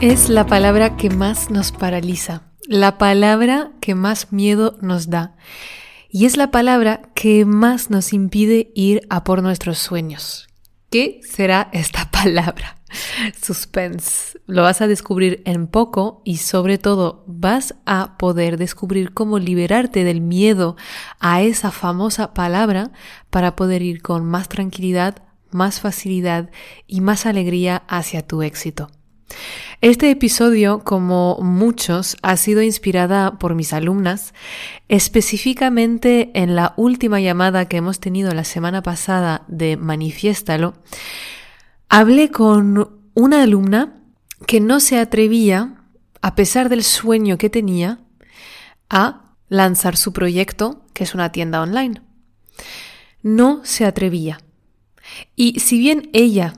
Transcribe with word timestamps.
Es 0.00 0.28
la 0.28 0.46
palabra 0.46 0.96
que 0.96 1.10
más 1.10 1.50
nos 1.50 1.72
paraliza 1.72 2.42
la 2.66 2.96
palabra 2.98 3.72
que 3.80 3.94
más 3.94 4.32
miedo 4.32 4.78
nos 4.80 5.10
da 5.10 5.36
y 6.08 6.26
es 6.26 6.36
la 6.36 6.50
palabra 6.50 7.02
que 7.14 7.44
más 7.44 7.90
nos 7.90 8.12
impide 8.12 8.70
ir 8.74 9.06
a 9.10 9.24
por 9.24 9.42
nuestros 9.42 9.78
sueños. 9.78 10.46
¿Qué 10.90 11.20
será 11.24 11.68
esta 11.72 12.10
palabra? 12.10 12.76
Suspense. 13.42 14.38
Lo 14.46 14.62
vas 14.62 14.80
a 14.80 14.86
descubrir 14.86 15.42
en 15.44 15.66
poco 15.66 16.22
y 16.24 16.36
sobre 16.36 16.78
todo 16.78 17.24
vas 17.26 17.74
a 17.84 18.16
poder 18.16 18.56
descubrir 18.56 19.12
cómo 19.12 19.40
liberarte 19.40 20.04
del 20.04 20.20
miedo 20.20 20.76
a 21.18 21.42
esa 21.42 21.72
famosa 21.72 22.32
palabra 22.32 22.92
para 23.30 23.56
poder 23.56 23.82
ir 23.82 24.00
con 24.00 24.24
más 24.24 24.48
tranquilidad, 24.48 25.22
más 25.50 25.80
facilidad 25.80 26.50
y 26.86 27.00
más 27.00 27.26
alegría 27.26 27.82
hacia 27.88 28.24
tu 28.24 28.42
éxito. 28.42 28.88
Este 29.80 30.10
episodio, 30.10 30.80
como 30.82 31.38
muchos, 31.42 32.16
ha 32.22 32.36
sido 32.36 32.62
inspirada 32.62 33.38
por 33.38 33.54
mis 33.54 33.72
alumnas, 33.72 34.32
específicamente 34.88 36.30
en 36.34 36.56
la 36.56 36.72
última 36.76 37.20
llamada 37.20 37.68
que 37.68 37.76
hemos 37.76 38.00
tenido 38.00 38.32
la 38.32 38.44
semana 38.44 38.82
pasada 38.82 39.44
de 39.46 39.76
Manifiéstalo. 39.76 40.74
Hablé 41.88 42.30
con 42.30 42.98
una 43.14 43.42
alumna 43.42 44.00
que 44.46 44.60
no 44.60 44.80
se 44.80 44.98
atrevía, 44.98 45.82
a 46.22 46.34
pesar 46.34 46.68
del 46.68 46.82
sueño 46.82 47.36
que 47.36 47.50
tenía, 47.50 48.00
a 48.88 49.34
lanzar 49.48 49.96
su 49.96 50.12
proyecto, 50.12 50.84
que 50.94 51.04
es 51.04 51.14
una 51.14 51.30
tienda 51.30 51.60
online. 51.60 52.00
No 53.22 53.60
se 53.64 53.84
atrevía. 53.84 54.38
Y 55.36 55.60
si 55.60 55.78
bien 55.78 56.08
ella 56.12 56.54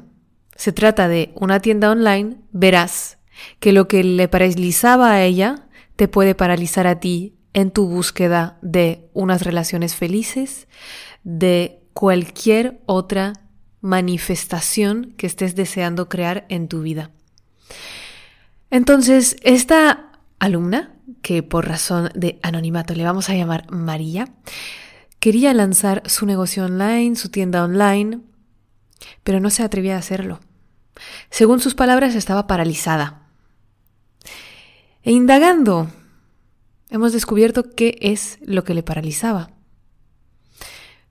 se 0.56 0.72
trata 0.72 1.08
de 1.08 1.32
una 1.34 1.60
tienda 1.60 1.90
online, 1.90 2.36
verás 2.52 3.18
que 3.60 3.72
lo 3.72 3.88
que 3.88 4.02
le 4.02 4.28
paralizaba 4.28 5.12
a 5.12 5.22
ella 5.22 5.66
te 5.96 6.08
puede 6.08 6.34
paralizar 6.34 6.86
a 6.86 7.00
ti 7.00 7.34
en 7.52 7.70
tu 7.70 7.88
búsqueda 7.88 8.58
de 8.60 9.08
unas 9.14 9.42
relaciones 9.42 9.94
felices, 9.94 10.68
de 11.24 11.80
cualquier 11.92 12.80
otra 12.86 13.32
manifestación 13.80 15.14
que 15.16 15.26
estés 15.26 15.56
deseando 15.56 16.08
crear 16.08 16.44
en 16.48 16.68
tu 16.68 16.82
vida. 16.82 17.10
Entonces, 18.70 19.36
esta 19.42 20.12
alumna, 20.38 20.94
que 21.22 21.42
por 21.42 21.66
razón 21.66 22.10
de 22.14 22.38
anonimato 22.42 22.94
le 22.94 23.04
vamos 23.04 23.30
a 23.30 23.34
llamar 23.34 23.70
María, 23.70 24.28
quería 25.20 25.54
lanzar 25.54 26.02
su 26.06 26.26
negocio 26.26 26.64
online, 26.64 27.16
su 27.16 27.30
tienda 27.30 27.64
online, 27.64 28.20
pero 29.22 29.40
no 29.40 29.50
se 29.50 29.62
atrevía 29.62 29.96
a 29.96 30.00
hacerlo. 30.00 30.40
Según 31.30 31.60
sus 31.60 31.74
palabras, 31.74 32.14
estaba 32.14 32.46
paralizada. 32.46 33.28
E 35.02 35.12
indagando, 35.12 35.88
hemos 36.90 37.12
descubierto 37.12 37.70
qué 37.70 37.98
es 38.00 38.38
lo 38.42 38.64
que 38.64 38.74
le 38.74 38.82
paralizaba. 38.82 39.50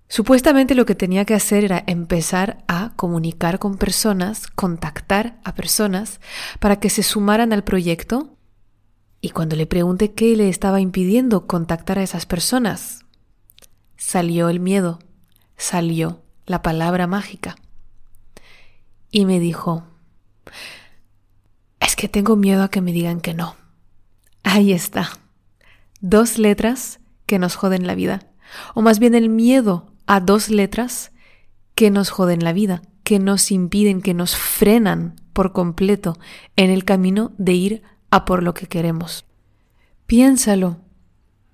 Supuestamente 0.07 0.75
lo 0.75 0.85
que 0.85 0.95
tenía 0.95 1.25
que 1.25 1.33
hacer 1.33 1.63
era 1.63 1.83
empezar 1.87 2.63
a 2.67 2.93
comunicar 2.95 3.57
con 3.57 3.77
personas, 3.77 4.47
contactar 4.47 5.39
a 5.43 5.55
personas 5.55 6.19
para 6.59 6.79
que 6.79 6.89
se 6.89 7.03
sumaran 7.03 7.53
al 7.53 7.63
proyecto. 7.63 8.37
Y 9.19 9.31
cuando 9.31 9.55
le 9.55 9.65
pregunté 9.65 10.13
qué 10.13 10.35
le 10.35 10.49
estaba 10.49 10.79
impidiendo 10.79 11.47
contactar 11.47 11.97
a 11.97 12.03
esas 12.03 12.25
personas, 12.25 13.05
salió 13.97 14.49
el 14.49 14.59
miedo, 14.59 14.99
salió 15.57 16.21
la 16.45 16.61
palabra 16.61 17.07
mágica 17.07 17.55
y 19.15 19.23
me 19.23 19.39
dijo, 19.39 19.85
es 21.79 21.95
que 21.95 22.09
tengo 22.09 22.35
miedo 22.35 22.63
a 22.63 22.69
que 22.69 22.81
me 22.81 22.91
digan 22.91 23.21
que 23.21 23.33
no. 23.33 23.55
Ahí 24.43 24.73
está. 24.73 25.07
Dos 26.01 26.37
letras 26.37 26.99
que 27.25 27.39
nos 27.39 27.55
joden 27.55 27.87
la 27.87 27.95
vida. 27.95 28.27
O 28.73 28.81
más 28.81 28.99
bien 28.99 29.15
el 29.15 29.29
miedo 29.29 29.93
a 30.05 30.19
dos 30.19 30.49
letras 30.49 31.13
que 31.75 31.91
nos 31.91 32.09
joden 32.09 32.43
la 32.43 32.51
vida, 32.51 32.81
que 33.05 33.19
nos 33.19 33.53
impiden, 33.53 34.01
que 34.01 34.13
nos 34.13 34.35
frenan 34.35 35.15
por 35.31 35.53
completo 35.53 36.17
en 36.57 36.69
el 36.69 36.83
camino 36.83 37.31
de 37.37 37.53
ir 37.53 37.83
a 38.11 38.25
por 38.25 38.43
lo 38.43 38.53
que 38.53 38.67
queremos. 38.67 39.25
Piénsalo. 40.07 40.81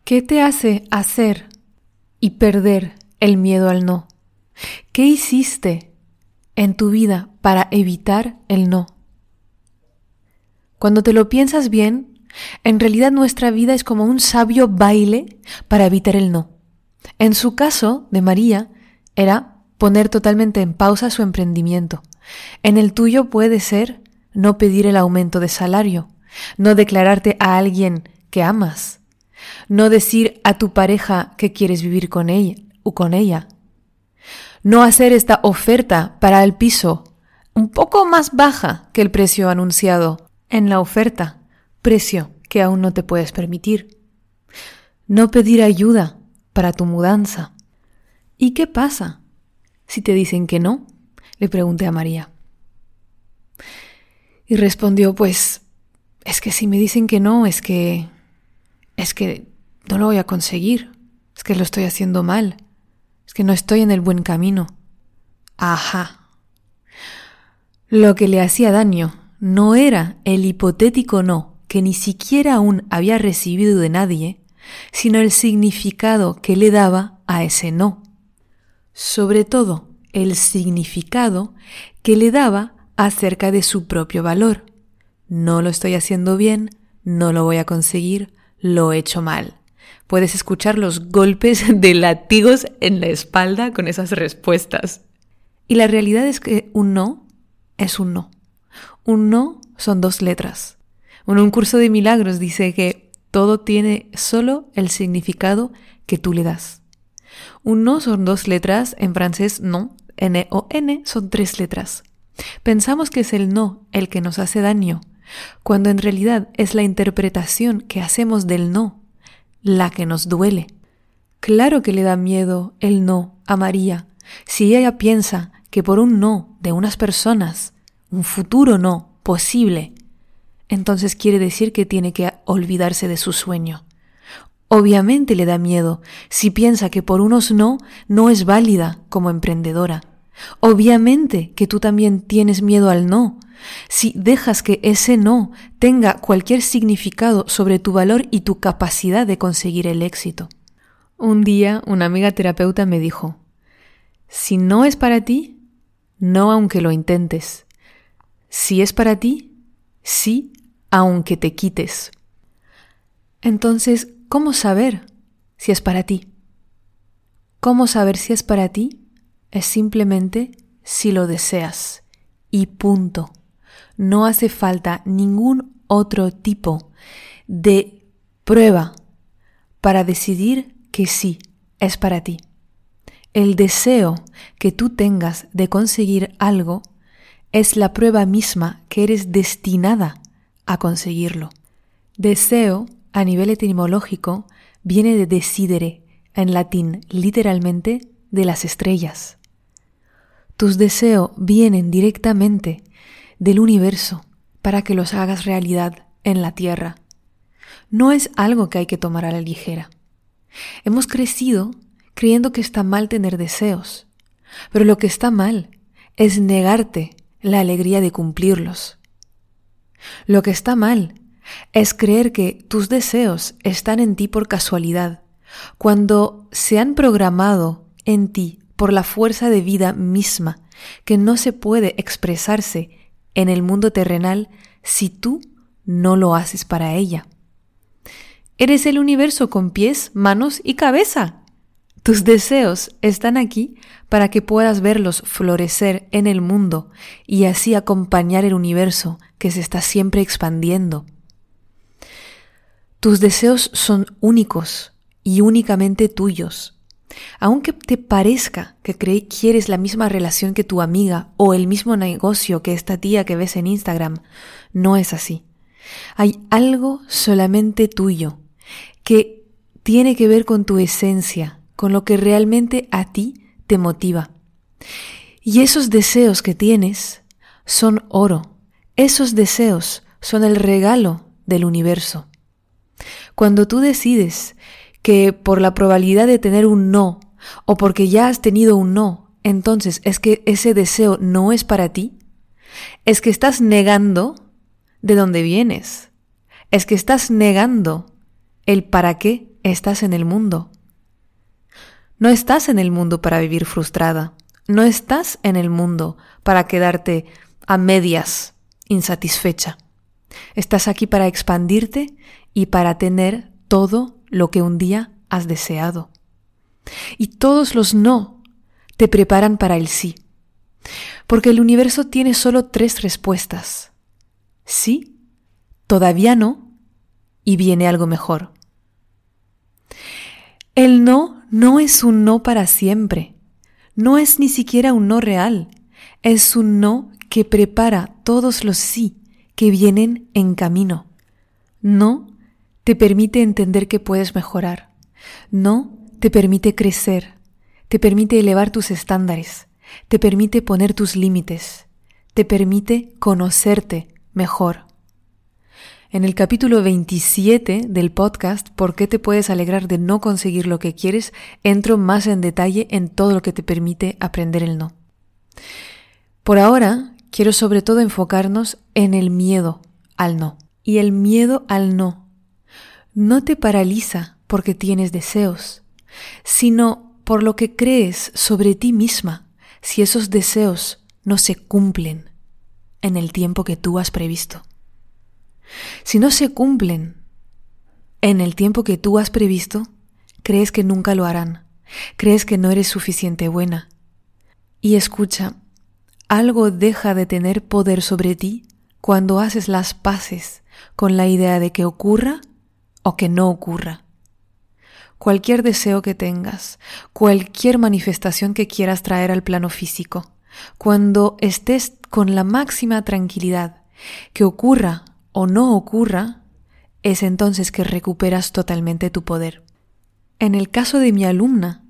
¿Qué 0.04 0.24
te 0.24 0.42
hace 0.42 0.88
hacer 0.90 1.48
y 2.20 2.32
perder 2.32 2.96
el 3.20 3.38
miedo 3.38 3.70
al 3.70 3.86
no? 3.86 4.08
¿Qué 4.92 5.06
hiciste 5.06 5.91
en 6.62 6.76
tu 6.76 6.92
vida 6.92 7.28
para 7.42 7.68
evitar 7.72 8.36
el 8.48 8.70
no. 8.70 8.86
Cuando 10.78 11.02
te 11.02 11.12
lo 11.12 11.28
piensas 11.28 11.72
bien, 11.72 12.20
en 12.64 12.80
realidad 12.80 13.12
nuestra 13.12 13.50
vida 13.50 13.74
es 13.74 13.84
como 13.84 14.04
un 14.06 14.20
sabio 14.20 14.68
baile 14.68 15.40
para 15.68 15.88
evitar 15.88 16.16
el 16.16 16.32
no. 16.32 16.52
En 17.18 17.34
su 17.34 17.56
caso, 17.56 18.08
de 18.12 18.22
María, 18.22 18.70
era 19.16 19.56
poner 19.80 20.08
totalmente 20.08 20.62
en 20.62 20.76
pausa 20.76 21.10
su 21.10 21.24
emprendimiento. 21.24 22.04
En 22.62 22.78
el 22.78 22.94
tuyo 22.94 23.32
puede 23.32 23.60
ser 23.60 24.00
no 24.32 24.60
pedir 24.60 24.86
el 24.86 24.98
aumento 24.98 25.40
de 25.40 25.48
salario, 25.48 26.10
no 26.58 26.76
declararte 26.76 27.38
a 27.40 27.58
alguien 27.58 28.08
que 28.30 28.44
amas, 28.44 29.00
no 29.68 29.90
decir 29.90 30.40
a 30.44 30.60
tu 30.60 30.74
pareja 30.74 31.34
que 31.38 31.54
quieres 31.54 31.82
vivir 31.82 32.08
con 32.08 32.30
ella 32.30 32.54
o 32.84 32.94
con 32.94 33.16
ella, 33.16 33.48
no 34.64 34.84
hacer 34.84 35.14
esta 35.14 35.40
oferta 35.44 36.18
para 36.20 36.44
el 36.44 36.54
piso 36.54 37.16
un 37.54 37.70
poco 37.70 38.06
más 38.06 38.32
baja 38.36 38.90
que 38.94 39.02
el 39.02 39.12
precio 39.12 39.50
anunciado 39.50 40.30
en 40.50 40.70
la 40.70 40.80
oferta, 40.80 41.42
precio 41.82 42.32
que 42.50 42.62
aún 42.62 42.82
no 42.82 42.94
te 42.94 43.04
puedes 43.04 43.32
permitir. 43.32 43.98
No 45.08 45.32
pedir 45.32 45.62
ayuda 45.64 46.18
para 46.54 46.74
tu 46.74 46.86
mudanza. 46.86 47.54
¿Y 48.38 48.52
qué 48.52 48.68
pasa 48.68 49.22
si 49.88 50.02
te 50.02 50.14
dicen 50.14 50.48
que 50.48 50.60
no? 50.60 50.88
Le 51.38 51.50
pregunté 51.50 51.86
a 51.86 51.92
María. 51.92 52.30
Y 54.46 54.56
respondió, 54.56 55.16
pues, 55.16 55.62
es 56.24 56.42
que 56.42 56.52
si 56.52 56.68
me 56.68 56.78
dicen 56.78 57.08
que 57.08 57.20
no, 57.20 57.46
es 57.46 57.62
que... 57.62 58.10
es 58.98 59.14
que 59.14 59.48
no 59.90 59.98
lo 59.98 60.06
voy 60.08 60.18
a 60.18 60.26
conseguir, 60.26 60.92
es 61.36 61.44
que 61.44 61.56
lo 61.56 61.64
estoy 61.64 61.86
haciendo 61.86 62.24
mal. 62.24 62.58
Es 63.32 63.34
que 63.34 63.46
no 63.46 63.54
estoy 63.54 63.80
en 63.80 63.92
el 63.92 64.02
buen 64.02 64.24
camino. 64.24 64.68
Ajá. 65.56 66.28
Lo 67.88 68.14
que 68.14 68.28
le 68.28 68.42
hacía 68.42 68.74
daño 68.74 69.16
no 69.40 69.76
era 69.76 70.18
el 70.26 70.44
hipotético 70.44 71.24
no 71.24 71.56
que 71.70 71.82
ni 71.82 71.94
siquiera 71.94 72.56
aún 72.56 72.86
había 72.90 73.18
recibido 73.18 73.80
de 73.80 73.88
nadie, 73.88 74.42
sino 74.92 75.20
el 75.20 75.32
significado 75.32 76.42
que 76.42 76.58
le 76.58 76.72
daba 76.72 77.22
a 77.26 77.46
ese 77.46 77.72
no. 77.72 78.04
Sobre 78.92 79.46
todo, 79.46 79.88
el 80.12 80.36
significado 80.36 81.54
que 82.02 82.18
le 82.18 82.32
daba 82.32 82.74
acerca 82.98 83.50
de 83.54 83.64
su 83.64 83.88
propio 83.88 84.24
valor. 84.24 84.66
No 85.30 85.62
lo 85.62 85.70
estoy 85.70 85.94
haciendo 85.94 86.36
bien, 86.36 86.70
no 87.06 87.32
lo 87.32 87.46
voy 87.46 87.60
a 87.60 87.66
conseguir, 87.66 88.34
lo 88.60 88.92
he 88.92 88.98
hecho 88.98 89.22
mal 89.22 89.61
puedes 90.08 90.36
escuchar 90.36 90.78
los 90.78 91.10
golpes 91.10 91.64
de 91.74 91.94
latigos 91.94 92.66
en 92.80 93.00
la 93.00 93.08
espalda 93.08 93.72
con 93.72 93.88
esas 93.88 94.12
respuestas. 94.12 95.02
Y 95.68 95.76
la 95.76 95.88
realidad 95.88 96.28
es 96.28 96.40
que 96.40 96.70
un 96.74 96.94
no 96.94 97.28
es 97.78 98.00
un 98.00 98.14
no. 98.14 98.30
Un 99.06 99.30
no 99.30 99.62
son 99.78 100.02
dos 100.02 100.22
letras. 100.22 100.78
Un 101.26 101.50
curso 101.50 101.78
de 101.78 101.90
milagros 101.90 102.40
dice 102.40 102.74
que 102.74 103.12
todo 103.32 103.62
tiene 103.62 104.10
solo 104.14 104.70
el 104.74 104.90
significado 104.90 105.72
que 106.06 106.18
tú 106.18 106.34
le 106.34 106.44
das. 106.44 106.82
Un 107.64 107.84
no 107.84 108.02
son 108.02 108.26
dos 108.26 108.48
letras, 108.48 108.96
en 109.00 109.14
francés 109.14 109.62
no, 109.62 109.96
N 110.18 110.48
o 110.52 110.68
N 110.70 111.02
son 111.06 111.30
tres 111.30 111.60
letras. 111.60 112.04
Pensamos 112.64 113.10
que 113.10 113.22
es 113.22 113.34
el 113.34 113.54
no 113.54 113.88
el 113.92 114.10
que 114.10 114.22
nos 114.22 114.40
hace 114.40 114.62
daño, 114.62 115.02
cuando 115.64 115.90
en 115.90 116.00
realidad 116.00 116.50
es 116.56 116.76
la 116.76 116.84
interpretación 116.84 117.82
que 117.82 118.02
hacemos 118.02 118.48
del 118.48 118.72
no 118.72 119.01
la 119.62 119.90
que 119.90 120.06
nos 120.06 120.30
duele. 120.30 120.68
Claro 121.40 121.82
que 121.82 121.94
le 121.94 122.04
da 122.04 122.16
miedo 122.16 122.74
el 122.80 123.06
no 123.06 123.36
a 123.48 123.58
María 123.58 124.08
si 124.46 124.76
ella 124.76 124.98
piensa 124.98 125.52
que 125.70 125.84
por 125.84 126.00
un 126.00 126.20
no 126.20 126.58
de 126.60 126.72
unas 126.72 126.98
personas, 126.98 127.74
un 128.10 128.24
futuro 128.24 128.78
no 128.78 129.10
posible, 129.24 129.94
entonces 130.70 131.16
quiere 131.16 131.40
decir 131.40 131.74
que 131.74 131.86
tiene 131.86 132.14
que 132.14 132.34
olvidarse 132.46 133.08
de 133.08 133.18
su 133.18 133.34
sueño. 133.34 133.86
Obviamente 134.68 135.36
le 135.36 135.46
da 135.46 135.58
miedo 135.58 136.02
si 136.30 136.50
piensa 136.50 136.90
que 136.90 137.04
por 137.04 137.20
unos 137.20 137.52
no 137.52 137.78
no 138.08 138.30
es 138.30 138.46
válida 138.46 139.00
como 139.10 139.30
emprendedora. 139.30 140.02
Obviamente 140.60 141.52
que 141.54 141.68
tú 141.68 141.80
también 141.80 142.22
tienes 142.22 142.62
miedo 142.62 142.90
al 142.90 143.08
no. 143.08 143.40
Si 143.90 144.14
dejas 144.16 144.64
que 144.64 144.80
ese 144.84 145.18
no 145.18 145.52
tenga 145.80 146.16
cualquier 146.16 146.62
significado 146.62 147.46
sobre 147.48 147.80
tu 147.80 147.92
valor 147.94 148.28
y 148.32 148.42
tu 148.42 148.60
capacidad 148.60 149.28
de 149.28 149.38
conseguir 149.38 149.88
el 149.88 150.02
éxito. 150.02 150.50
Un 151.18 151.44
día 151.44 151.84
una 151.86 152.06
amiga 152.06 152.32
terapeuta 152.32 152.86
me 152.86 153.00
dijo, 153.00 153.38
si 154.28 154.58
no 154.58 154.86
es 154.86 154.96
para 154.96 155.22
ti, 155.22 155.60
no 156.18 156.52
aunque 156.52 156.82
lo 156.82 156.92
intentes. 156.92 157.66
Si 158.50 158.82
es 158.82 158.94
para 158.94 159.20
ti, 159.20 159.52
sí 160.04 160.54
aunque 160.90 161.38
te 161.38 161.54
quites. 161.54 162.12
Entonces, 163.42 164.10
¿cómo 164.30 164.54
saber 164.54 165.06
si 165.58 165.72
es 165.72 165.82
para 165.82 166.04
ti? 166.04 166.28
¿Cómo 167.60 167.88
saber 167.88 168.18
si 168.18 168.34
es 168.34 168.44
para 168.44 168.70
ti? 168.70 169.00
Es 169.52 169.66
simplemente 169.66 170.52
si 170.84 171.12
lo 171.12 171.28
deseas. 171.28 172.04
Y 172.50 172.66
punto. 172.66 173.32
No 173.98 174.26
hace 174.26 174.50
falta 174.50 175.02
ningún 175.06 175.82
otro 175.88 176.32
tipo 176.32 176.92
de 177.48 178.06
prueba 178.44 178.94
para 179.82 180.04
decidir 180.04 180.76
que 180.92 181.06
sí 181.06 181.40
es 181.80 181.98
para 181.98 182.22
ti. 182.22 182.38
El 183.34 183.56
deseo 183.56 184.16
que 184.58 184.72
tú 184.72 184.90
tengas 184.90 185.48
de 185.54 185.70
conseguir 185.70 186.36
algo 186.40 186.82
es 187.52 187.76
la 187.76 187.94
prueba 187.94 188.26
misma 188.26 188.82
que 188.90 189.04
eres 189.04 189.32
destinada 189.32 190.22
a 190.66 190.78
conseguirlo. 190.78 191.50
Deseo, 192.18 192.86
a 193.14 193.24
nivel 193.24 193.50
etimológico, 193.50 194.48
viene 194.84 195.16
de 195.16 195.28
decidere, 195.28 196.04
en 196.34 196.54
latín 196.54 197.02
literalmente 197.10 198.08
de 198.32 198.46
las 198.46 198.64
estrellas. 198.64 199.38
Tus 200.58 200.78
deseos 200.78 201.32
vienen 201.38 201.92
directamente 201.92 202.84
del 203.40 203.60
universo 203.60 204.26
para 204.62 204.82
que 204.84 204.94
los 204.94 205.14
hagas 205.14 205.46
realidad 205.46 206.06
en 206.24 206.42
la 206.42 206.54
tierra. 206.54 206.98
No 207.90 208.12
es 208.12 208.30
algo 208.36 208.70
que 208.70 208.78
hay 208.78 208.86
que 208.86 208.98
tomar 208.98 209.26
a 209.26 209.32
la 209.32 209.42
ligera. 209.42 209.90
Hemos 210.84 211.08
crecido 211.08 211.72
creyendo 212.14 212.52
que 212.52 212.62
está 212.62 212.84
mal 212.84 213.10
tener 213.10 213.38
deseos, 213.38 214.08
pero 214.72 214.86
lo 214.86 214.98
que 214.98 215.08
está 215.08 215.32
mal 215.32 215.70
es 216.18 216.40
negarte 216.40 217.16
la 217.42 217.60
alegría 217.60 218.02
de 218.02 218.12
cumplirlos. 218.12 219.00
Lo 220.26 220.42
que 220.42 220.52
está 220.52 220.76
mal 220.76 221.16
es 221.74 221.94
creer 221.94 222.32
que 222.32 222.64
tus 222.68 222.90
deseos 222.90 223.56
están 223.64 224.00
en 224.00 224.16
ti 224.16 224.28
por 224.28 224.48
casualidad, 224.48 225.24
cuando 225.78 226.48
se 226.52 226.80
han 226.80 226.96
programado 226.96 227.88
en 228.06 228.30
ti 228.30 228.61
por 228.82 228.94
la 228.94 229.04
fuerza 229.04 229.52
de 229.52 229.62
vida 229.62 229.94
misma 229.94 230.58
que 231.06 231.16
no 231.16 231.38
se 231.38 231.54
puede 231.54 231.94
expresarse 232.00 232.90
en 233.36 233.48
el 233.48 233.62
mundo 233.62 233.92
terrenal 233.92 234.50
si 234.82 235.10
tú 235.10 235.40
no 235.86 236.16
lo 236.16 236.34
haces 236.34 236.66
para 236.66 236.96
ella. 236.96 237.28
Eres 238.58 238.88
el 238.88 238.98
universo 238.98 239.52
con 239.52 239.70
pies, 239.70 240.10
manos 240.16 240.62
y 240.64 240.74
cabeza. 240.74 241.44
Tus 242.02 242.24
deseos 242.24 242.96
están 243.04 243.38
aquí 243.38 243.76
para 244.10 244.32
que 244.32 244.42
puedas 244.42 244.82
verlos 244.82 245.22
florecer 245.28 246.08
en 246.10 246.26
el 246.26 246.42
mundo 246.42 246.90
y 247.28 247.46
así 247.46 247.76
acompañar 247.76 248.46
el 248.46 248.56
universo 248.56 249.20
que 249.38 249.52
se 249.52 249.60
está 249.60 249.82
siempre 249.82 250.22
expandiendo. 250.22 251.06
Tus 253.00 253.20
deseos 253.20 253.70
son 253.74 254.08
únicos 254.22 254.94
y 255.22 255.42
únicamente 255.42 256.10
tuyos. 256.10 256.81
Aunque 257.40 257.74
te 257.74 257.98
parezca 257.98 258.78
que 258.84 258.96
quieres 259.28 259.70
la 259.70 259.78
misma 259.78 260.10
relación 260.10 260.54
que 260.54 260.64
tu 260.64 260.82
amiga 260.82 261.30
o 261.38 261.54
el 261.54 261.68
mismo 261.68 261.98
negocio 261.98 262.62
que 262.62 262.74
esta 262.74 262.98
tía 262.98 263.26
que 263.26 263.36
ves 263.36 263.56
en 263.56 263.68
Instagram, 263.68 264.22
no 264.74 264.98
es 264.98 265.14
así. 265.14 265.44
Hay 266.16 266.40
algo 266.50 267.02
solamente 267.08 267.88
tuyo 267.88 268.40
que 269.04 269.46
tiene 269.84 270.16
que 270.16 270.28
ver 270.28 270.46
con 270.46 270.66
tu 270.66 270.78
esencia, 270.78 271.60
con 271.76 271.92
lo 271.92 272.06
que 272.06 272.18
realmente 272.18 272.88
a 272.92 273.12
ti 273.12 273.46
te 273.68 273.78
motiva. 273.78 274.32
Y 275.42 275.62
esos 275.62 275.90
deseos 275.90 276.42
que 276.42 276.54
tienes 276.54 277.24
son 277.66 278.06
oro. 278.10 278.58
Esos 278.96 279.34
deseos 279.34 280.04
son 280.22 280.44
el 280.44 280.56
regalo 280.56 281.26
del 281.46 281.66
universo. 281.66 282.28
Cuando 283.34 283.68
tú 283.68 283.80
decides 283.80 284.56
que 285.02 285.34
por 285.34 285.62
la 285.62 285.74
probabilidad 285.74 286.28
de 286.28 286.40
tener 286.40 286.66
un 286.66 286.92
no 286.92 287.20
o 287.66 287.76
porque 287.76 288.08
ya 288.08 288.28
has 288.28 288.42
tenido 288.42 288.78
un 288.78 288.94
no, 288.94 289.32
entonces 289.44 290.02
es 290.04 290.20
que 290.20 290.44
ese 290.46 290.74
deseo 290.74 291.18
no 291.20 291.52
es 291.52 291.64
para 291.64 291.90
ti, 291.90 292.20
es 293.06 293.22
que 293.22 293.30
estás 293.30 293.62
negando 293.62 294.36
de 295.02 295.16
dónde 295.16 295.42
vienes, 295.42 296.12
es 296.70 296.86
que 296.86 296.96
estás 296.96 297.32
negando 297.32 298.14
el 298.66 298.84
para 298.84 299.18
qué 299.18 299.52
estás 299.64 300.04
en 300.04 300.14
el 300.14 300.26
mundo. 300.26 300.72
No 302.20 302.30
estás 302.30 302.70
en 302.70 302.78
el 302.78 302.92
mundo 302.92 303.22
para 303.22 303.40
vivir 303.40 303.66
frustrada, 303.66 304.34
no 304.68 304.84
estás 304.84 305.40
en 305.42 305.56
el 305.56 305.72
mundo 305.72 306.18
para 306.44 306.68
quedarte 306.68 307.26
a 307.66 307.78
medias 307.78 308.54
insatisfecha. 308.88 309.78
Estás 310.54 310.88
aquí 310.88 311.08
para 311.08 311.28
expandirte 311.28 312.16
y 312.54 312.68
para 312.68 312.98
tener 312.98 313.52
todo 313.68 314.21
lo 314.32 314.50
que 314.50 314.64
un 314.64 314.80
día 314.80 315.12
has 315.30 315.48
deseado. 315.48 316.10
Y 317.20 317.28
todos 317.28 317.76
los 317.76 317.94
no 317.94 318.42
te 318.98 319.08
preparan 319.08 319.58
para 319.58 319.78
el 319.78 319.88
sí. 319.88 320.16
Porque 321.28 321.52
el 321.52 321.60
universo 321.60 322.08
tiene 322.08 322.34
solo 322.34 322.66
tres 322.66 323.04
respuestas. 323.04 323.92
Sí, 324.66 325.16
todavía 325.86 326.36
no, 326.36 326.72
y 327.44 327.58
viene 327.58 327.88
algo 327.88 328.08
mejor. 328.08 328.52
El 330.74 331.04
no 331.04 331.44
no 331.52 331.80
es 331.80 332.04
un 332.04 332.24
no 332.24 332.44
para 332.44 332.66
siempre. 332.66 333.36
No 333.96 334.18
es 334.18 334.40
ni 334.40 334.48
siquiera 334.48 334.94
un 334.94 335.08
no 335.08 335.20
real. 335.20 335.68
Es 336.24 336.56
un 336.56 336.80
no 336.80 337.12
que 337.30 337.44
prepara 337.44 338.16
todos 338.24 338.64
los 338.64 338.78
sí 338.78 339.18
que 339.56 339.70
vienen 339.70 340.30
en 340.34 340.56
camino. 340.56 341.06
No 341.82 342.31
te 342.84 342.96
permite 342.96 343.42
entender 343.42 343.88
que 343.88 344.00
puedes 344.00 344.34
mejorar. 344.34 344.92
No 345.52 346.00
te 346.20 346.30
permite 346.32 346.74
crecer. 346.76 347.36
Te 347.88 348.00
permite 348.00 348.40
elevar 348.40 348.72
tus 348.72 348.92
estándares. 348.92 349.68
Te 350.08 350.18
permite 350.18 350.62
poner 350.62 350.94
tus 350.94 351.16
límites. 351.16 351.86
Te 352.34 352.46
permite 352.46 353.14
conocerte 353.20 354.08
mejor. 354.34 354.86
En 356.10 356.24
el 356.26 356.36
capítulo 356.36 356.82
27 356.82 357.84
del 357.88 358.12
podcast 358.12 358.70
¿Por 358.70 358.96
qué 358.96 359.08
te 359.08 359.20
puedes 359.20 359.50
alegrar 359.50 359.88
de 359.88 359.98
no 359.98 360.20
conseguir 360.20 360.68
lo 360.68 360.80
que 360.80 360.96
quieres? 360.96 361.34
entro 361.64 361.98
más 361.98 362.28
en 362.28 362.42
detalle 362.42 362.88
en 362.90 363.10
todo 363.10 363.32
lo 363.32 363.42
que 363.42 363.54
te 363.54 363.64
permite 363.64 364.18
aprender 364.20 364.64
el 364.64 364.78
no. 364.78 364.94
Por 366.44 366.58
ahora, 366.58 367.16
quiero 367.30 367.54
sobre 367.54 367.82
todo 367.82 368.00
enfocarnos 368.00 368.80
en 368.96 369.14
el 369.14 369.30
miedo 369.30 369.82
al 370.18 370.38
no. 370.38 370.58
Y 370.84 370.98
el 370.98 371.12
miedo 371.12 371.64
al 371.68 371.96
no 371.96 372.31
no 373.14 373.44
te 373.44 373.56
paraliza 373.56 374.38
porque 374.48 374.74
tienes 374.76 375.12
deseos, 375.12 375.84
sino 376.44 377.20
por 377.24 377.44
lo 377.44 377.56
que 377.56 377.76
crees 377.76 378.32
sobre 378.36 378.76
ti 378.76 378.94
misma 378.94 379.48
si 379.82 380.02
esos 380.02 380.30
deseos 380.30 381.04
no 381.24 381.38
se 381.38 381.56
cumplen 381.56 382.30
en 383.02 383.18
el 383.18 383.32
tiempo 383.32 383.64
que 383.64 383.78
tú 383.78 384.00
has 384.00 384.12
previsto. 384.12 384.64
Si 386.04 386.20
no 386.20 386.32
se 386.32 386.54
cumplen 386.54 387.24
en 388.22 388.42
el 388.42 388.56
tiempo 388.56 388.84
que 388.84 388.98
tú 388.98 389.18
has 389.18 389.30
previsto, 389.30 389.88
crees 390.44 390.72
que 390.72 390.84
nunca 390.84 391.16
lo 391.16 391.26
harán, 391.26 391.66
crees 392.18 392.46
que 392.46 392.58
no 392.58 392.72
eres 392.72 392.88
suficiente 392.88 393.48
buena. 393.48 393.90
Y 394.82 394.96
escucha, 394.96 395.56
algo 396.28 396.72
deja 396.72 397.14
de 397.14 397.26
tener 397.26 397.64
poder 397.64 398.02
sobre 398.02 398.36
ti 398.36 398.68
cuando 399.00 399.40
haces 399.40 399.68
las 399.68 399.94
paces 399.94 400.64
con 400.96 401.18
la 401.18 401.28
idea 401.28 401.60
de 401.60 401.72
que 401.72 401.86
ocurra 401.86 402.42
o 403.04 403.16
que 403.16 403.30
no 403.30 403.50
ocurra. 403.50 404.04
Cualquier 405.18 405.62
deseo 405.62 406.02
que 406.02 406.16
tengas, 406.16 406.80
cualquier 407.14 407.78
manifestación 407.78 408.54
que 408.54 408.68
quieras 408.68 409.04
traer 409.04 409.32
al 409.32 409.44
plano 409.44 409.70
físico, 409.70 410.32
cuando 410.78 411.38
estés 411.40 411.94
con 412.10 412.34
la 412.36 412.44
máxima 412.44 413.04
tranquilidad, 413.04 413.84
que 414.34 414.44
ocurra 414.44 415.06
o 415.32 415.48
no 415.48 415.76
ocurra, 415.76 416.42
es 417.04 417.24
entonces 417.24 417.72
que 417.72 417.84
recuperas 417.84 418.52
totalmente 418.52 419.10
tu 419.10 419.24
poder. 419.24 419.64
En 420.40 420.56
el 420.56 420.70
caso 420.70 420.98
de 420.98 421.12
mi 421.12 421.24
alumna, 421.24 421.84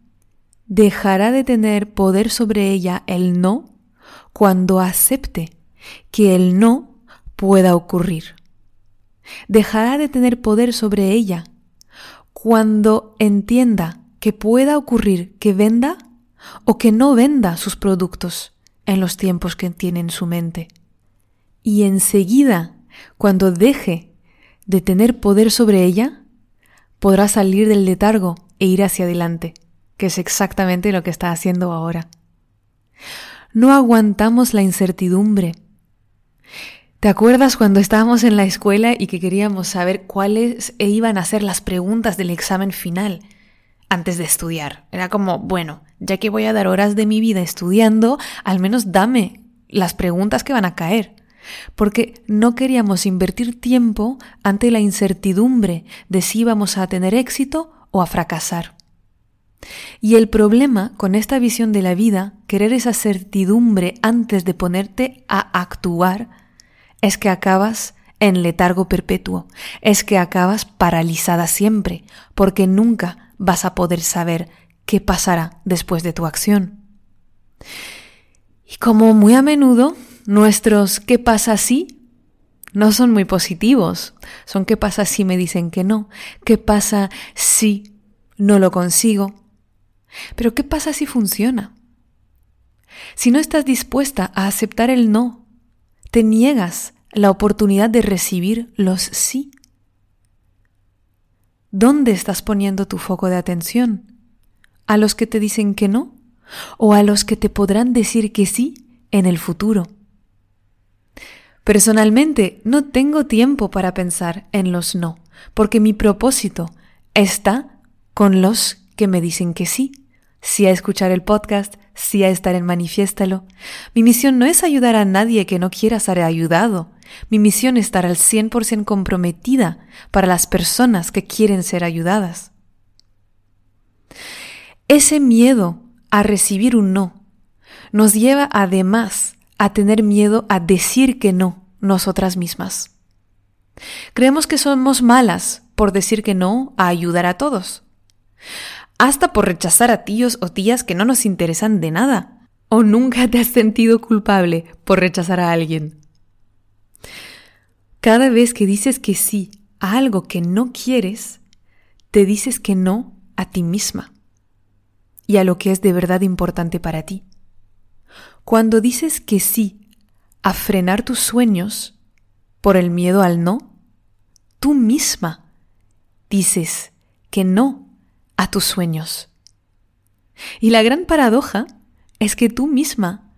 dejará 0.68 1.32
de 1.32 1.44
tener 1.44 1.94
poder 1.94 2.30
sobre 2.30 2.70
ella 2.70 3.04
el 3.08 3.40
no 3.40 3.70
cuando 4.34 4.80
acepte 4.80 5.52
que 6.12 6.36
el 6.36 6.60
no 6.60 6.96
pueda 7.36 7.76
ocurrir 7.76 8.36
dejará 9.48 9.98
de 9.98 10.10
tener 10.10 10.42
poder 10.42 10.74
sobre 10.74 11.12
ella 11.12 11.44
cuando 12.34 13.16
entienda 13.20 14.02
que 14.20 14.34
pueda 14.34 14.78
ocurrir 14.78 15.38
que 15.38 15.54
venda 15.54 15.98
o 16.66 16.78
que 16.78 16.92
no 16.92 17.14
venda 17.16 17.58
sus 17.58 17.76
productos 17.76 18.54
en 18.86 19.00
los 19.00 19.18
tiempos 19.18 19.56
que 19.56 19.70
tiene 19.70 20.00
en 20.00 20.10
su 20.10 20.26
mente. 20.26 20.68
Y 21.64 21.84
enseguida, 21.84 22.76
cuando 23.18 23.52
deje 23.52 24.14
de 24.66 24.82
tener 24.82 25.20
poder 25.20 25.52
sobre 25.52 25.84
ella, 25.84 26.24
podrá 27.00 27.28
salir 27.28 27.68
del 27.68 27.86
letargo 27.86 28.36
e 28.60 28.66
ir 28.66 28.84
hacia 28.84 29.06
adelante, 29.06 29.54
que 29.98 30.08
es 30.08 30.18
exactamente 30.18 30.92
lo 30.92 31.04
que 31.04 31.10
está 31.10 31.32
haciendo 31.32 31.72
ahora. 31.72 32.10
No 33.54 33.74
aguantamos 33.74 34.54
la 34.54 34.62
incertidumbre. 34.62 35.54
¿Te 37.02 37.10
acuerdas 37.10 37.58
cuando 37.58 37.80
estábamos 37.80 38.24
en 38.24 38.38
la 38.38 38.44
escuela 38.44 38.94
y 38.96 39.08
que 39.08 39.20
queríamos 39.20 39.70
saber 39.70 40.04
cuáles 40.04 40.76
iban 40.78 41.18
a 41.18 41.26
ser 41.26 41.42
las 41.42 41.60
preguntas 41.60 42.16
del 42.16 42.30
examen 42.30 42.72
final 42.72 43.22
antes 43.90 44.20
de 44.20 44.24
estudiar? 44.24 44.86
Era 44.92 45.10
como, 45.10 45.40
bueno, 45.40 45.82
ya 46.00 46.18
que 46.18 46.30
voy 46.30 46.46
a 46.46 46.54
dar 46.54 46.68
horas 46.68 46.96
de 46.96 47.08
mi 47.08 47.20
vida 47.20 47.42
estudiando, 47.42 48.20
al 48.44 48.60
menos 48.60 48.92
dame 48.92 49.42
las 49.68 49.96
preguntas 49.96 50.44
que 50.44 50.54
van 50.54 50.64
a 50.64 50.76
caer. 50.76 51.16
Porque 51.74 52.22
no 52.28 52.54
queríamos 52.54 53.08
invertir 53.08 53.60
tiempo 53.60 54.20
ante 54.44 54.70
la 54.70 54.80
incertidumbre 54.80 55.86
de 56.08 56.22
si 56.22 56.42
íbamos 56.42 56.78
a 56.78 56.86
tener 56.86 57.16
éxito 57.16 57.72
o 57.90 58.04
a 58.04 58.06
fracasar. 58.06 58.76
Y 60.02 60.18
el 60.18 60.30
problema 60.30 60.94
con 60.98 61.16
esta 61.16 61.40
visión 61.40 61.72
de 61.72 61.82
la 61.82 61.96
vida, 61.96 62.36
querer 62.46 62.74
esa 62.74 62.94
certidumbre 62.94 63.96
antes 64.04 64.46
de 64.46 64.54
ponerte 64.54 65.26
a 65.28 65.40
actuar, 65.60 66.41
es 67.02 67.18
que 67.18 67.30
acabas 67.30 67.96
en 68.20 68.44
letargo 68.44 68.88
perpetuo, 68.88 69.48
es 69.82 70.04
que 70.04 70.18
acabas 70.18 70.66
paralizada 70.66 71.48
siempre, 71.48 72.04
porque 72.36 72.68
nunca 72.68 73.34
vas 73.38 73.66
a 73.66 73.74
poder 73.76 74.02
saber 74.02 74.50
qué 74.86 75.02
pasará 75.02 75.60
después 75.66 76.04
de 76.04 76.14
tu 76.14 76.26
acción. 76.26 76.80
Y 78.66 78.78
como 78.78 79.14
muy 79.14 79.34
a 79.34 79.42
menudo 79.42 79.96
nuestros 80.26 81.00
¿qué 81.00 81.18
pasa 81.20 81.58
si? 81.58 82.02
no 82.74 82.92
son 82.92 83.12
muy 83.12 83.26
positivos, 83.26 84.14
son 84.46 84.66
¿qué 84.66 84.78
pasa 84.78 85.06
si 85.06 85.26
me 85.26 85.38
dicen 85.38 85.72
que 85.72 85.84
no? 85.84 86.10
¿Qué 86.46 86.58
pasa 86.58 87.10
si 87.36 87.96
no 88.38 88.60
lo 88.60 88.72
consigo? 88.72 89.36
Pero 90.36 90.54
¿qué 90.54 90.64
pasa 90.64 90.94
si 90.94 91.06
funciona? 91.06 91.74
Si 93.16 93.32
no 93.32 93.40
estás 93.40 93.66
dispuesta 93.66 94.32
a 94.36 94.48
aceptar 94.48 94.90
el 94.90 95.12
no, 95.12 95.41
te 96.12 96.24
niegas 96.24 96.94
la 97.14 97.32
oportunidad 97.32 97.90
de 97.90 98.02
recibir 98.02 98.74
los 98.76 99.02
sí. 99.02 99.52
¿Dónde 101.72 102.12
estás 102.12 102.42
poniendo 102.42 102.86
tu 102.86 102.98
foco 102.98 103.28
de 103.28 103.38
atención? 103.38 104.18
¿A 104.88 104.98
los 104.98 105.16
que 105.16 105.26
te 105.26 105.40
dicen 105.40 105.74
que 105.74 105.88
no? 105.88 106.14
¿O 106.78 106.94
a 106.94 107.02
los 107.02 107.24
que 107.24 107.38
te 107.38 107.50
podrán 107.50 107.94
decir 107.94 108.34
que 108.34 108.46
sí 108.46 109.06
en 109.12 109.26
el 109.26 109.40
futuro? 109.40 109.88
Personalmente 111.64 112.62
no 112.66 112.86
tengo 112.86 113.26
tiempo 113.26 113.72
para 113.72 113.94
pensar 113.94 114.48
en 114.52 114.74
los 114.74 114.96
no, 114.96 115.18
porque 115.54 115.80
mi 115.80 115.94
propósito 115.94 116.70
está 117.14 117.80
con 118.14 118.42
los 118.42 118.84
que 118.98 119.08
me 119.08 119.22
dicen 119.22 119.54
que 119.54 119.66
sí 119.66 119.92
sí 120.42 120.66
a 120.66 120.72
escuchar 120.72 121.12
el 121.12 121.24
podcast, 121.24 121.76
sí 121.94 122.24
a 122.24 122.30
estar 122.30 122.56
en 122.56 122.66
Manifiéstalo. 122.66 123.46
Mi 123.94 124.04
misión 124.04 124.40
no 124.40 124.46
es 124.46 124.64
ayudar 124.64 124.96
a 124.96 125.06
nadie 125.06 125.46
que 125.46 125.60
no 125.60 125.70
quiera 125.70 126.00
ser 126.00 126.22
ayudado. 126.22 126.92
Mi 127.30 127.40
misión 127.40 127.78
es 127.78 127.86
estar 127.86 128.06
al 128.06 128.16
100% 128.16 128.86
comprometida 128.86 129.80
para 130.12 130.28
las 130.28 130.48
personas 130.48 131.12
que 131.12 131.26
quieren 131.26 131.64
ser 131.64 131.84
ayudadas. 131.84 132.52
Ese 134.88 135.20
miedo 135.20 135.84
a 136.10 136.24
recibir 136.24 136.76
un 136.76 136.94
no 136.94 137.22
nos 137.92 138.14
lleva 138.14 138.50
además 138.52 139.36
a 139.58 139.74
tener 139.74 140.04
miedo 140.04 140.46
a 140.50 140.60
decir 140.60 141.20
que 141.20 141.34
no 141.34 141.66
nosotras 141.80 142.38
mismas. 142.38 142.92
Creemos 144.14 144.48
que 144.48 144.58
somos 144.58 145.02
malas 145.02 145.64
por 145.76 145.92
decir 145.92 146.24
que 146.24 146.34
no 146.34 146.74
a 146.78 146.88
ayudar 146.88 147.26
a 147.26 147.38
todos 147.38 147.84
hasta 149.02 149.34
por 149.34 149.48
rechazar 149.48 149.90
a 149.90 150.04
tíos 150.04 150.38
o 150.42 150.50
tías 150.50 150.84
que 150.84 150.94
no 150.94 151.06
nos 151.06 151.26
interesan 151.26 151.82
de 151.82 151.90
nada. 151.90 152.48
¿O 152.70 152.84
nunca 152.84 153.28
te 153.28 153.40
has 153.40 153.48
sentido 153.48 154.00
culpable 154.00 154.66
por 154.84 155.00
rechazar 155.00 155.40
a 155.40 155.52
alguien? 155.52 156.02
Cada 158.00 158.30
vez 158.30 158.54
que 158.54 158.68
dices 158.68 159.00
que 159.00 159.16
sí 159.16 159.50
a 159.80 159.98
algo 159.98 160.28
que 160.28 160.42
no 160.42 160.72
quieres, 160.72 161.42
te 162.12 162.26
dices 162.26 162.60
que 162.60 162.76
no 162.76 163.18
a 163.38 163.50
ti 163.50 163.64
misma 163.64 164.14
y 165.26 165.38
a 165.38 165.46
lo 165.46 165.58
que 165.58 165.72
es 165.72 165.82
de 165.82 165.94
verdad 165.94 166.22
importante 166.22 166.80
para 166.80 167.02
ti. 167.02 167.24
Cuando 168.46 168.82
dices 168.82 169.20
que 169.20 169.40
sí 169.40 169.90
a 170.44 170.54
frenar 170.54 171.02
tus 171.02 171.18
sueños 171.18 172.00
por 172.62 172.78
el 172.78 172.92
miedo 172.92 173.24
al 173.24 173.44
no, 173.44 173.74
tú 174.60 174.76
misma 174.76 175.52
dices 176.30 176.92
que 177.32 177.44
no 177.44 177.81
a 178.42 178.50
tus 178.50 178.64
sueños. 178.64 179.30
Y 180.60 180.72
la 180.72 180.82
gran 180.82 181.06
paradoja 181.06 181.68
es 182.18 182.36
que 182.36 182.50
tú 182.50 182.66
misma 182.66 183.36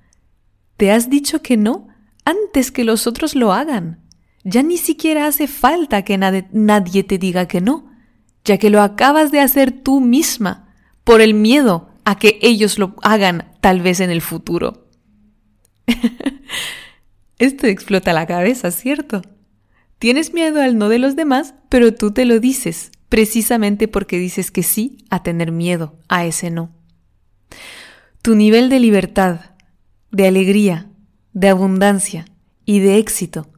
te 0.77 0.91
has 0.91 1.09
dicho 1.09 1.41
que 1.41 1.57
no 1.57 1.89
antes 2.23 2.71
que 2.71 2.85
los 2.85 3.05
otros 3.05 3.35
lo 3.35 3.51
hagan. 3.51 3.99
Ya 4.45 4.63
ni 4.63 4.77
siquiera 4.77 5.27
hace 5.27 5.47
falta 5.47 6.03
que 6.03 6.17
nadie 6.17 7.03
te 7.03 7.17
diga 7.17 7.49
que 7.49 7.59
no, 7.59 7.91
ya 8.45 8.57
que 8.57 8.69
lo 8.69 8.81
acabas 8.81 9.29
de 9.33 9.41
hacer 9.41 9.73
tú 9.73 9.99
misma 9.99 10.73
por 11.03 11.19
el 11.19 11.33
miedo 11.33 11.89
a 12.05 12.17
que 12.17 12.39
ellos 12.41 12.79
lo 12.79 12.95
hagan 13.01 13.51
tal 13.59 13.81
vez 13.81 13.99
en 13.99 14.09
el 14.09 14.21
futuro. 14.21 14.87
Esto 17.39 17.67
explota 17.67 18.13
la 18.13 18.25
cabeza, 18.25 18.71
¿cierto? 18.71 19.21
Tienes 19.99 20.33
miedo 20.33 20.61
al 20.61 20.77
no 20.77 20.87
de 20.87 20.99
los 20.99 21.17
demás, 21.17 21.55
pero 21.67 21.93
tú 21.93 22.11
te 22.11 22.23
lo 22.23 22.39
dices 22.39 22.91
precisamente 23.13 23.87
porque 23.87 24.17
dices 24.17 24.49
que 24.49 24.63
sí 24.63 25.05
a 25.11 25.21
tener 25.21 25.51
miedo 25.51 25.99
a 26.09 26.25
ese 26.25 26.49
no. 26.49 26.71
Tu 28.23 28.33
nivel 28.33 28.69
de 28.69 28.79
libertad, 28.79 29.51
de 30.09 30.25
alegría, 30.25 30.89
de 31.31 31.49
abundancia 31.49 32.25
y 32.65 32.79
de 32.79 32.97
éxito 32.97 33.51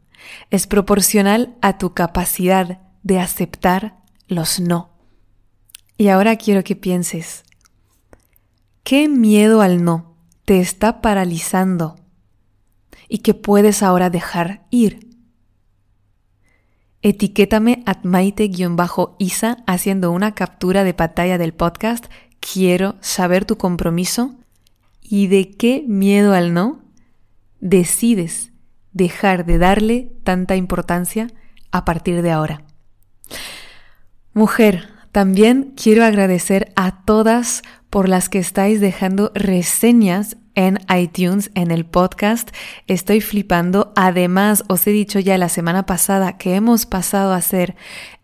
es 0.49 0.67
proporcional 0.67 1.55
a 1.61 1.77
tu 1.77 1.93
capacidad 1.93 2.81
de 3.03 3.17
aceptar 3.21 3.95
los 4.27 4.59
no. 4.59 4.89
Y 5.97 6.09
ahora 6.09 6.35
quiero 6.35 6.65
que 6.65 6.75
pienses, 6.75 7.45
¿qué 8.83 9.07
miedo 9.07 9.61
al 9.61 9.85
no 9.85 10.17
te 10.43 10.59
está 10.59 10.99
paralizando 10.99 11.95
y 13.07 13.19
que 13.19 13.33
puedes 13.33 13.83
ahora 13.83 14.09
dejar 14.09 14.65
ir? 14.69 15.14
Etiquétame 17.05 17.83
at 17.85 17.99
maite-isa 18.01 19.57
haciendo 19.67 20.11
una 20.11 20.33
captura 20.33 20.83
de 20.83 20.95
pantalla 20.95 21.37
del 21.37 21.53
podcast. 21.53 22.05
Quiero 22.39 22.95
saber 22.99 23.45
tu 23.45 23.57
compromiso 23.59 24.33
y 25.03 25.27
de 25.27 25.51
qué 25.51 25.83
miedo 25.87 26.33
al 26.33 26.55
no 26.55 26.81
decides 27.59 28.49
dejar 28.91 29.45
de 29.45 29.59
darle 29.59 30.13
tanta 30.23 30.55
importancia 30.55 31.27
a 31.69 31.85
partir 31.85 32.23
de 32.23 32.31
ahora. 32.31 32.63
Mujer, 34.33 34.89
también 35.11 35.75
quiero 35.79 36.03
agradecer 36.05 36.73
a 36.75 37.03
todas 37.05 37.61
por 37.91 38.09
las 38.09 38.29
que 38.29 38.39
estáis 38.39 38.81
dejando 38.81 39.31
reseñas 39.35 40.37
en 40.55 40.79
iTunes, 40.95 41.51
en 41.53 41.71
el 41.71 41.85
podcast. 41.85 42.49
Estoy 42.87 43.21
flipando. 43.21 43.93
Además, 43.95 44.63
os 44.67 44.87
he 44.87 44.91
dicho 44.91 45.19
ya 45.19 45.37
la 45.37 45.49
semana 45.49 45.85
pasada 45.85 46.37
que 46.37 46.55
hemos 46.55 46.85
pasado 46.85 47.33
a 47.33 47.41
ser 47.41 47.75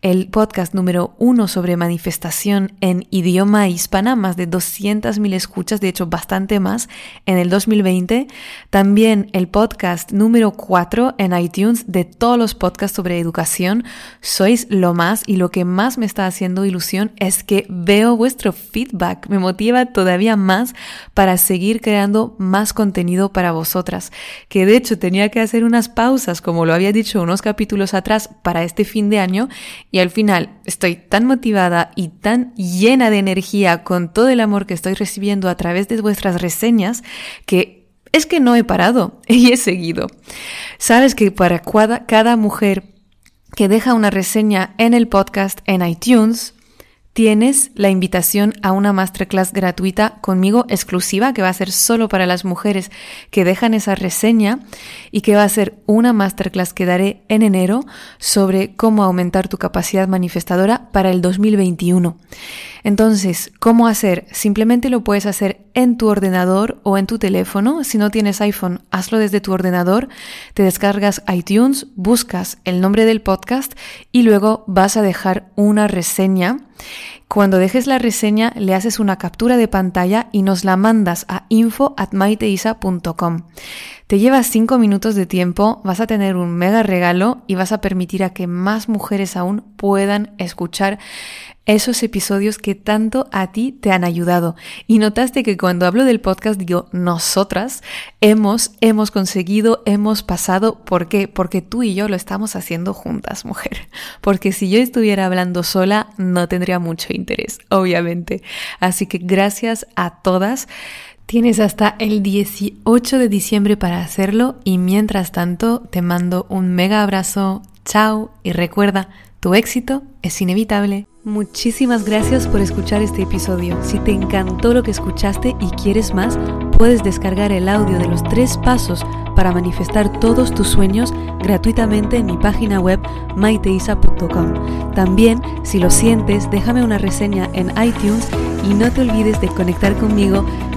el 0.02 0.26
podcast 0.26 0.74
número 0.74 1.14
uno 1.18 1.46
sobre 1.46 1.76
manifestación 1.76 2.72
en 2.80 3.06
idioma 3.10 3.68
hispana, 3.68 4.16
más 4.16 4.36
de 4.36 4.50
200.000 4.50 5.32
escuchas, 5.32 5.80
de 5.80 5.88
hecho 5.88 6.06
bastante 6.06 6.58
más 6.58 6.88
en 7.24 7.38
el 7.38 7.48
2020. 7.50 8.26
También 8.70 9.30
el 9.32 9.46
podcast 9.46 10.10
número 10.10 10.50
cuatro 10.52 11.14
en 11.18 11.38
iTunes 11.38 11.84
de 11.92 12.04
todos 12.04 12.36
los 12.36 12.54
podcasts 12.56 12.96
sobre 12.96 13.20
educación. 13.20 13.84
Sois 14.20 14.66
lo 14.70 14.92
más 14.92 15.22
y 15.24 15.36
lo 15.36 15.52
que 15.52 15.64
más 15.64 15.98
me 15.98 16.06
está 16.06 16.26
haciendo 16.26 16.64
ilusión 16.64 17.12
es 17.18 17.44
que 17.44 17.66
veo 17.68 18.16
vuestro 18.16 18.52
feedback. 18.52 19.28
Me 19.28 19.38
motiva 19.38 19.86
todavía 19.86 20.34
más 20.34 20.74
para 21.14 21.36
seguir 21.36 21.80
creando 21.80 22.21
más 22.38 22.72
contenido 22.72 23.32
para 23.32 23.52
vosotras. 23.52 24.12
Que 24.48 24.66
de 24.66 24.76
hecho 24.76 24.98
tenía 24.98 25.28
que 25.28 25.40
hacer 25.40 25.64
unas 25.64 25.88
pausas, 25.88 26.40
como 26.40 26.66
lo 26.66 26.74
había 26.74 26.92
dicho 26.92 27.22
unos 27.22 27.42
capítulos 27.42 27.94
atrás, 27.94 28.30
para 28.42 28.64
este 28.64 28.84
fin 28.84 29.10
de 29.10 29.18
año 29.18 29.48
y 29.90 29.98
al 29.98 30.10
final 30.10 30.58
estoy 30.64 30.96
tan 30.96 31.26
motivada 31.26 31.90
y 31.96 32.08
tan 32.08 32.54
llena 32.54 33.10
de 33.10 33.18
energía 33.18 33.84
con 33.84 34.12
todo 34.12 34.28
el 34.28 34.40
amor 34.40 34.66
que 34.66 34.74
estoy 34.74 34.94
recibiendo 34.94 35.48
a 35.48 35.56
través 35.56 35.88
de 35.88 36.00
vuestras 36.00 36.40
reseñas 36.40 37.02
que 37.46 37.82
es 38.12 38.26
que 38.26 38.40
no 38.40 38.54
he 38.54 38.64
parado 38.64 39.20
y 39.26 39.52
he 39.52 39.56
seguido. 39.56 40.06
Sabes 40.78 41.14
que 41.14 41.30
para 41.30 41.60
cada, 41.60 42.36
mujer 42.36 42.84
que 43.56 43.68
deja 43.68 43.94
una 43.94 44.10
reseña 44.10 44.74
en 44.78 44.94
el 44.94 45.08
podcast 45.08 45.60
en 45.66 45.86
iTunes, 45.86 46.54
tienes 47.12 47.70
la 47.74 47.90
invitación 47.90 48.54
a 48.62 48.72
una 48.72 48.92
masterclass 48.92 49.52
gratuita 49.52 50.18
conmigo 50.20 50.64
exclusiva 50.68 51.34
que 51.34 51.42
va 51.42 51.50
a 51.50 51.54
ser 51.54 51.70
solo 51.70 52.08
para 52.08 52.26
las 52.26 52.44
mujeres 52.44 52.90
que 53.30 53.44
dejan 53.44 53.74
esa 53.74 53.94
reseña 53.94 54.60
y 55.10 55.20
que 55.20 55.34
va 55.34 55.44
a 55.44 55.48
ser 55.48 55.78
una 55.86 56.12
masterclass 56.12 56.72
que 56.72 56.86
daré 56.86 57.22
en 57.28 57.42
enero 57.42 57.84
sobre 58.18 58.74
cómo 58.74 59.04
aumentar 59.04 59.48
tu 59.48 59.58
capacidad 59.58 60.08
manifestadora 60.08 60.88
para 60.90 61.10
el 61.10 61.20
2021. 61.20 62.16
Entonces, 62.84 63.52
¿cómo 63.60 63.86
hacer? 63.86 64.26
Simplemente 64.32 64.90
lo 64.90 65.04
puedes 65.04 65.26
hacer 65.26 65.60
en 65.74 65.96
tu 65.96 66.08
ordenador 66.08 66.80
o 66.82 66.98
en 66.98 67.06
tu 67.06 67.18
teléfono. 67.18 67.84
Si 67.84 67.96
no 67.96 68.10
tienes 68.10 68.40
iPhone, 68.40 68.82
hazlo 68.90 69.18
desde 69.18 69.40
tu 69.40 69.52
ordenador, 69.52 70.08
te 70.54 70.64
descargas 70.64 71.22
iTunes, 71.32 71.86
buscas 71.94 72.58
el 72.64 72.80
nombre 72.80 73.04
del 73.04 73.22
podcast 73.22 73.74
y 74.10 74.22
luego 74.22 74.64
vas 74.66 74.96
a 74.96 75.02
dejar 75.02 75.50
una 75.54 75.86
reseña. 75.86 76.58
Cuando 77.28 77.58
dejes 77.58 77.86
la 77.86 77.98
reseña, 77.98 78.52
le 78.56 78.74
haces 78.74 78.98
una 78.98 79.16
captura 79.16 79.56
de 79.56 79.68
pantalla 79.68 80.28
y 80.32 80.42
nos 80.42 80.64
la 80.64 80.76
mandas 80.76 81.24
a 81.28 81.46
info.maiteisa.com. 81.48 83.42
Te 84.12 84.18
llevas 84.18 84.46
5 84.48 84.76
minutos 84.76 85.14
de 85.14 85.24
tiempo, 85.24 85.80
vas 85.84 86.00
a 86.00 86.06
tener 86.06 86.36
un 86.36 86.50
mega 86.50 86.82
regalo 86.82 87.40
y 87.46 87.54
vas 87.54 87.72
a 87.72 87.80
permitir 87.80 88.22
a 88.24 88.34
que 88.34 88.46
más 88.46 88.86
mujeres 88.86 89.38
aún 89.38 89.62
puedan 89.78 90.34
escuchar 90.36 90.98
esos 91.64 92.02
episodios 92.02 92.58
que 92.58 92.74
tanto 92.74 93.26
a 93.32 93.52
ti 93.52 93.72
te 93.72 93.90
han 93.90 94.04
ayudado. 94.04 94.54
Y 94.86 94.98
notaste 94.98 95.42
que 95.42 95.56
cuando 95.56 95.86
hablo 95.86 96.04
del 96.04 96.20
podcast 96.20 96.58
digo 96.58 96.90
nosotras 96.92 97.82
hemos, 98.20 98.72
hemos 98.82 99.10
conseguido, 99.10 99.82
hemos 99.86 100.22
pasado. 100.22 100.84
¿Por 100.84 101.08
qué? 101.08 101.26
Porque 101.26 101.62
tú 101.62 101.82
y 101.82 101.94
yo 101.94 102.06
lo 102.08 102.16
estamos 102.16 102.54
haciendo 102.54 102.92
juntas, 102.92 103.46
mujer. 103.46 103.88
Porque 104.20 104.52
si 104.52 104.68
yo 104.68 104.78
estuviera 104.78 105.24
hablando 105.24 105.62
sola 105.62 106.08
no 106.18 106.48
tendría 106.48 106.78
mucho 106.78 107.14
interés, 107.14 107.60
obviamente. 107.70 108.42
Así 108.78 109.06
que 109.06 109.16
gracias 109.16 109.86
a 109.96 110.20
todas. 110.20 110.68
Tienes 111.26 111.60
hasta 111.60 111.96
el 111.98 112.22
18 112.22 113.18
de 113.18 113.28
diciembre 113.28 113.76
para 113.76 114.00
hacerlo 114.00 114.56
y 114.64 114.78
mientras 114.78 115.32
tanto 115.32 115.80
te 115.80 116.02
mando 116.02 116.46
un 116.48 116.74
mega 116.74 117.02
abrazo, 117.02 117.62
chao 117.84 118.30
y 118.42 118.52
recuerda, 118.52 119.08
tu 119.40 119.54
éxito 119.54 120.02
es 120.22 120.40
inevitable. 120.40 121.06
Muchísimas 121.24 122.04
gracias 122.04 122.48
por 122.48 122.60
escuchar 122.60 123.00
este 123.00 123.22
episodio. 123.22 123.78
Si 123.84 123.98
te 124.00 124.10
encantó 124.10 124.74
lo 124.74 124.82
que 124.82 124.90
escuchaste 124.90 125.54
y 125.60 125.70
quieres 125.80 126.12
más, 126.12 126.36
puedes 126.76 127.04
descargar 127.04 127.52
el 127.52 127.68
audio 127.68 127.96
de 127.96 128.08
los 128.08 128.24
tres 128.24 128.58
pasos 128.58 129.06
para 129.36 129.52
manifestar 129.52 130.18
todos 130.18 130.52
tus 130.52 130.66
sueños 130.66 131.14
gratuitamente 131.38 132.16
en 132.16 132.26
mi 132.26 132.36
página 132.36 132.80
web 132.80 133.00
maiteisa.com. 133.36 134.92
También, 134.94 135.40
si 135.62 135.78
lo 135.78 135.90
sientes, 135.90 136.50
déjame 136.50 136.82
una 136.82 136.98
reseña 136.98 137.48
en 137.52 137.70
iTunes 137.80 138.28
y 138.68 138.74
no 138.74 138.90
te 138.92 139.02
olvides 139.02 139.40
de 139.40 139.46
conectar 139.46 139.96
conmigo 139.96 140.44